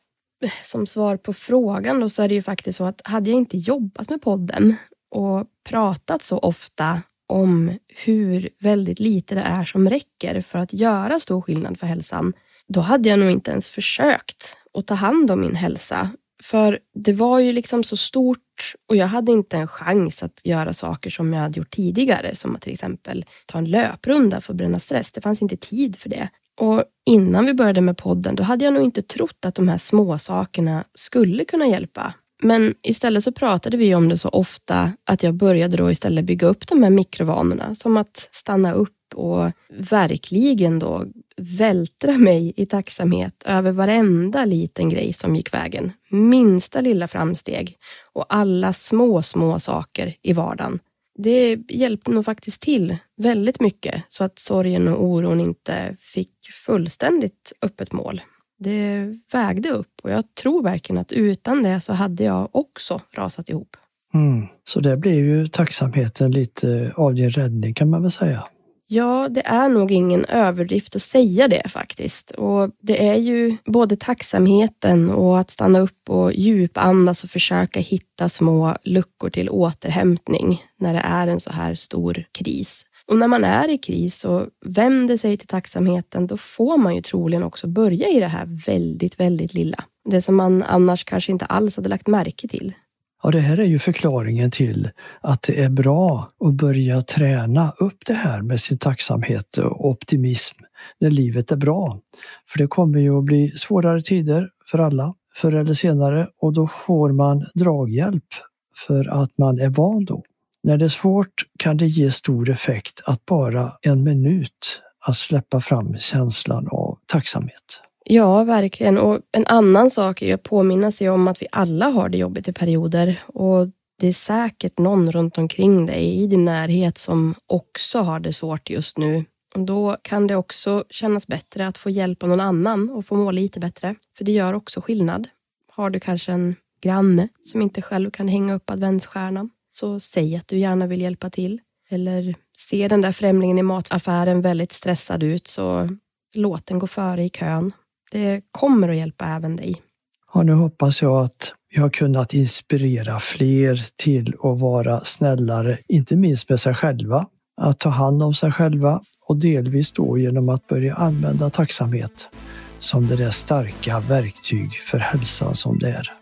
som 0.63 0.87
svar 0.87 1.17
på 1.17 1.33
frågan 1.33 1.99
då 1.99 2.09
så 2.09 2.23
är 2.23 2.27
det 2.27 2.35
ju 2.35 2.41
faktiskt 2.41 2.77
så 2.77 2.85
att 2.85 3.01
hade 3.03 3.29
jag 3.29 3.37
inte 3.37 3.57
jobbat 3.57 4.09
med 4.09 4.21
podden 4.21 4.75
och 5.11 5.45
pratat 5.69 6.21
så 6.21 6.37
ofta 6.37 7.01
om 7.29 7.77
hur 7.87 8.49
väldigt 8.59 8.99
lite 8.99 9.35
det 9.35 9.41
är 9.41 9.65
som 9.65 9.89
räcker 9.89 10.41
för 10.41 10.59
att 10.59 10.73
göra 10.73 11.19
stor 11.19 11.41
skillnad 11.41 11.79
för 11.79 11.87
hälsan, 11.87 12.33
då 12.67 12.79
hade 12.79 13.09
jag 13.09 13.19
nog 13.19 13.31
inte 13.31 13.51
ens 13.51 13.69
försökt 13.69 14.57
att 14.73 14.87
ta 14.87 14.93
hand 14.93 15.31
om 15.31 15.41
min 15.41 15.55
hälsa. 15.55 16.09
För 16.43 16.79
det 16.93 17.13
var 17.13 17.39
ju 17.39 17.51
liksom 17.51 17.83
så 17.83 17.97
stort 17.97 18.73
och 18.89 18.95
jag 18.95 19.07
hade 19.07 19.31
inte 19.31 19.57
en 19.57 19.67
chans 19.67 20.23
att 20.23 20.41
göra 20.43 20.73
saker 20.73 21.09
som 21.09 21.33
jag 21.33 21.41
hade 21.41 21.59
gjort 21.59 21.75
tidigare, 21.75 22.35
som 22.35 22.55
att 22.55 22.61
till 22.61 22.73
exempel 22.73 23.25
ta 23.45 23.57
en 23.57 23.65
löprunda 23.65 24.41
för 24.41 24.53
att 24.53 24.57
bränna 24.57 24.79
stress. 24.79 25.11
Det 25.11 25.21
fanns 25.21 25.41
inte 25.41 25.57
tid 25.57 25.95
för 25.95 26.09
det. 26.09 26.29
Och 26.61 26.83
innan 27.05 27.45
vi 27.45 27.53
började 27.53 27.81
med 27.81 27.97
podden, 27.97 28.35
då 28.35 28.43
hade 28.43 28.65
jag 28.65 28.73
nog 28.73 28.83
inte 28.83 29.01
trott 29.01 29.45
att 29.45 29.55
de 29.55 29.67
här 29.67 29.77
små 29.77 30.17
sakerna 30.17 30.83
skulle 30.93 31.45
kunna 31.45 31.67
hjälpa. 31.67 32.13
Men 32.41 32.75
istället 32.81 33.23
så 33.23 33.31
pratade 33.31 33.77
vi 33.77 33.95
om 33.95 34.09
det 34.09 34.17
så 34.17 34.29
ofta 34.29 34.93
att 35.03 35.23
jag 35.23 35.33
började 35.33 35.77
då 35.77 35.91
istället 35.91 36.25
bygga 36.25 36.47
upp 36.47 36.67
de 36.67 36.83
här 36.83 36.89
mikrovanorna. 36.89 37.75
Som 37.75 37.97
att 37.97 38.29
stanna 38.31 38.73
upp 38.73 38.95
och 39.15 39.51
verkligen 39.69 40.79
då 40.79 41.05
vältra 41.37 42.17
mig 42.17 42.53
i 42.57 42.65
tacksamhet 42.65 43.43
över 43.45 43.71
varenda 43.71 44.45
liten 44.45 44.89
grej 44.89 45.13
som 45.13 45.35
gick 45.35 45.53
vägen. 45.53 45.91
Minsta 46.09 46.81
lilla 46.81 47.07
framsteg 47.07 47.77
och 48.13 48.25
alla 48.29 48.73
små, 48.73 49.21
små 49.21 49.59
saker 49.59 50.15
i 50.21 50.33
vardagen. 50.33 50.79
Det 51.17 51.59
hjälpte 51.69 52.11
nog 52.11 52.25
faktiskt 52.25 52.61
till 52.61 52.97
väldigt 53.17 53.59
mycket 53.59 54.03
så 54.09 54.23
att 54.23 54.39
sorgen 54.39 54.87
och 54.87 55.03
oron 55.03 55.39
inte 55.39 55.95
fick 55.99 56.31
fullständigt 56.65 57.53
öppet 57.61 57.91
mål 57.91 58.21
det 58.59 59.17
vägde 59.31 59.69
upp 59.69 59.99
och 60.03 60.11
jag 60.11 60.35
tror 60.35 60.63
verkligen 60.63 61.01
att 61.01 61.11
utan 61.11 61.63
det 61.63 61.81
så 61.81 61.93
hade 61.93 62.23
jag 62.23 62.49
också 62.51 63.01
rasat 63.11 63.49
ihop. 63.49 63.77
Mm. 64.13 64.47
Så 64.63 64.79
det 64.79 64.97
blev 64.97 65.25
ju 65.25 65.47
tacksamheten 65.47 66.31
lite 66.31 66.93
av 66.95 67.15
din 67.15 67.29
räddning 67.29 67.73
kan 67.73 67.89
man 67.89 68.01
väl 68.01 68.11
säga. 68.11 68.43
Ja, 68.91 69.27
det 69.29 69.47
är 69.47 69.69
nog 69.69 69.91
ingen 69.91 70.25
överdrift 70.25 70.95
att 70.95 71.01
säga 71.01 71.47
det 71.47 71.69
faktiskt. 71.69 72.31
Och 72.31 72.71
Det 72.81 73.07
är 73.09 73.15
ju 73.15 73.57
både 73.65 73.95
tacksamheten 73.95 75.09
och 75.09 75.39
att 75.39 75.51
stanna 75.51 75.79
upp 75.79 76.09
och 76.09 76.33
djupandas 76.33 77.23
och 77.23 77.29
försöka 77.29 77.79
hitta 77.79 78.29
små 78.29 78.75
luckor 78.83 79.29
till 79.29 79.49
återhämtning 79.49 80.63
när 80.79 80.93
det 80.93 80.99
är 80.99 81.27
en 81.27 81.39
så 81.39 81.51
här 81.51 81.75
stor 81.75 82.23
kris. 82.31 82.85
Och 83.09 83.17
när 83.17 83.27
man 83.27 83.43
är 83.43 83.69
i 83.69 83.77
kris 83.77 84.25
och 84.25 84.47
vänder 84.65 85.17
sig 85.17 85.37
till 85.37 85.47
tacksamheten, 85.47 86.27
då 86.27 86.37
får 86.37 86.77
man 86.77 86.95
ju 86.95 87.01
troligen 87.01 87.43
också 87.43 87.67
börja 87.67 88.07
i 88.07 88.19
det 88.19 88.27
här 88.27 88.45
väldigt, 88.65 89.19
väldigt 89.19 89.53
lilla. 89.53 89.83
Det 90.09 90.21
som 90.21 90.35
man 90.35 90.63
annars 90.63 91.03
kanske 91.03 91.31
inte 91.31 91.45
alls 91.45 91.75
hade 91.75 91.89
lagt 91.89 92.07
märke 92.07 92.47
till. 92.47 92.73
Ja, 93.23 93.31
det 93.31 93.39
här 93.39 93.59
är 93.59 93.65
ju 93.65 93.79
förklaringen 93.79 94.51
till 94.51 94.89
att 95.21 95.41
det 95.41 95.63
är 95.63 95.69
bra 95.69 96.31
att 96.45 96.53
börja 96.53 97.01
träna 97.01 97.73
upp 97.77 97.97
det 98.05 98.13
här 98.13 98.41
med 98.41 98.59
sin 98.59 98.77
tacksamhet 98.77 99.57
och 99.57 99.89
optimism 99.89 100.55
när 100.99 101.11
livet 101.11 101.51
är 101.51 101.57
bra. 101.57 101.99
För 102.51 102.57
det 102.57 102.67
kommer 102.67 102.99
ju 102.99 103.17
att 103.17 103.25
bli 103.25 103.51
svårare 103.51 104.01
tider 104.01 104.49
för 104.71 104.79
alla 104.79 105.15
förr 105.35 105.53
eller 105.53 105.73
senare 105.73 106.27
och 106.41 106.53
då 106.53 106.69
får 106.85 107.11
man 107.11 107.45
draghjälp 107.55 108.27
för 108.87 109.23
att 109.23 109.37
man 109.37 109.59
är 109.59 109.69
van 109.69 110.05
då. 110.05 110.23
När 110.63 110.77
det 110.77 110.85
är 110.85 110.89
svårt 110.89 111.45
kan 111.59 111.77
det 111.77 111.85
ge 111.85 112.11
stor 112.11 112.49
effekt 112.49 113.01
att 113.05 113.25
bara 113.25 113.71
en 113.81 114.03
minut 114.03 114.81
att 115.07 115.15
släppa 115.15 115.61
fram 115.61 115.97
känslan 115.97 116.67
av 116.71 116.97
tacksamhet. 117.05 117.81
Ja, 118.05 118.43
verkligen. 118.43 118.97
Och 118.97 119.19
en 119.31 119.45
annan 119.47 119.89
sak 119.89 120.21
är 120.21 120.33
att 120.33 120.43
påminna 120.43 120.91
sig 120.91 121.09
om 121.09 121.27
att 121.27 121.41
vi 121.41 121.47
alla 121.51 121.85
har 121.85 122.09
det 122.09 122.17
jobbigt 122.17 122.47
i 122.47 122.53
perioder. 122.53 123.19
Och 123.25 123.67
det 123.99 124.07
är 124.07 124.13
säkert 124.13 124.77
någon 124.77 125.11
runt 125.11 125.37
omkring 125.37 125.85
dig 125.85 126.23
i 126.23 126.27
din 126.27 126.45
närhet 126.45 126.97
som 126.97 127.35
också 127.47 127.99
har 127.99 128.19
det 128.19 128.33
svårt 128.33 128.69
just 128.69 128.97
nu. 128.97 129.25
Och 129.55 129.61
då 129.61 129.97
kan 130.01 130.27
det 130.27 130.35
också 130.35 130.83
kännas 130.89 131.27
bättre 131.27 131.67
att 131.67 131.77
få 131.77 131.89
hjälp 131.89 132.23
av 132.23 132.29
någon 132.29 132.39
annan 132.39 132.89
och 132.89 133.05
få 133.05 133.15
må 133.15 133.31
lite 133.31 133.59
bättre. 133.59 133.95
För 134.17 134.25
det 134.25 134.31
gör 134.31 134.53
också 134.53 134.81
skillnad. 134.81 135.27
Har 135.71 135.89
du 135.89 135.99
kanske 135.99 136.31
en 136.31 136.55
granne 136.81 137.27
som 137.43 137.61
inte 137.61 137.81
själv 137.81 138.11
kan 138.11 138.27
hänga 138.27 138.53
upp 138.53 138.69
adventsstjärnan 138.69 139.49
så 139.71 139.99
säg 139.99 140.35
att 140.35 140.47
du 140.47 140.57
gärna 140.57 140.87
vill 140.87 141.01
hjälpa 141.01 141.29
till. 141.29 141.59
Eller 141.89 142.35
ser 142.67 142.89
den 142.89 143.01
där 143.01 143.11
främlingen 143.11 143.57
i 143.57 143.63
mataffären 143.63 144.41
väldigt 144.41 144.71
stressad 144.71 145.23
ut 145.23 145.47
så 145.47 145.89
låt 146.35 146.65
den 146.65 146.79
gå 146.79 146.87
före 146.87 147.23
i 147.23 147.29
kön. 147.29 147.71
Det 148.11 148.41
kommer 148.51 148.89
att 148.89 148.97
hjälpa 148.97 149.25
även 149.25 149.55
dig. 149.55 149.81
Ja, 150.33 150.43
nu 150.43 150.53
hoppas 150.53 151.01
jag 151.01 151.23
att 151.23 151.53
vi 151.75 151.81
har 151.81 151.89
kunnat 151.89 152.33
inspirera 152.33 153.19
fler 153.19 153.85
till 153.95 154.33
att 154.43 154.59
vara 154.59 154.99
snällare, 154.99 155.77
inte 155.87 156.15
minst 156.15 156.49
med 156.49 156.59
sig 156.59 156.73
själva, 156.73 157.25
att 157.61 157.79
ta 157.79 157.89
hand 157.89 158.23
om 158.23 158.33
sig 158.33 158.51
själva 158.51 159.01
och 159.27 159.37
delvis 159.37 159.91
då 159.91 160.17
genom 160.17 160.49
att 160.49 160.67
börja 160.67 160.95
använda 160.95 161.49
tacksamhet 161.49 162.29
som 162.79 163.07
det 163.07 163.15
där 163.15 163.29
starka 163.29 163.99
verktyg 163.99 164.73
för 164.73 164.97
hälsan 164.97 165.55
som 165.55 165.79
det 165.79 165.89
är. 165.89 166.18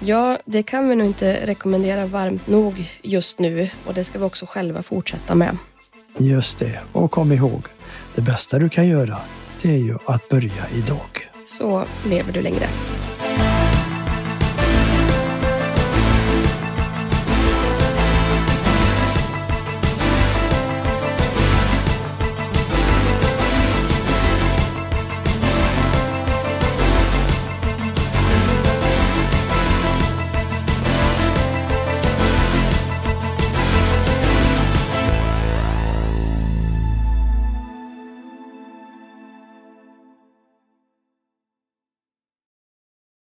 Ja, 0.00 0.38
det 0.44 0.62
kan 0.62 0.88
vi 0.88 0.96
nog 0.96 1.06
inte 1.06 1.46
rekommendera 1.46 2.06
varmt 2.06 2.46
nog 2.46 2.90
just 3.02 3.38
nu 3.38 3.68
och 3.86 3.94
det 3.94 4.04
ska 4.04 4.18
vi 4.18 4.24
också 4.24 4.46
själva 4.46 4.82
fortsätta 4.82 5.34
med. 5.34 5.56
Just 6.18 6.58
det, 6.58 6.80
och 6.92 7.10
kom 7.10 7.32
ihåg, 7.32 7.62
det 8.14 8.22
bästa 8.22 8.58
du 8.58 8.68
kan 8.68 8.88
göra 8.88 9.18
det 9.64 9.70
är 9.70 9.78
ju 9.78 9.98
att 10.04 10.28
börja 10.28 10.68
idag. 10.74 11.30
Så 11.46 11.84
lever 12.06 12.32
du 12.32 12.42
längre. 12.42 12.66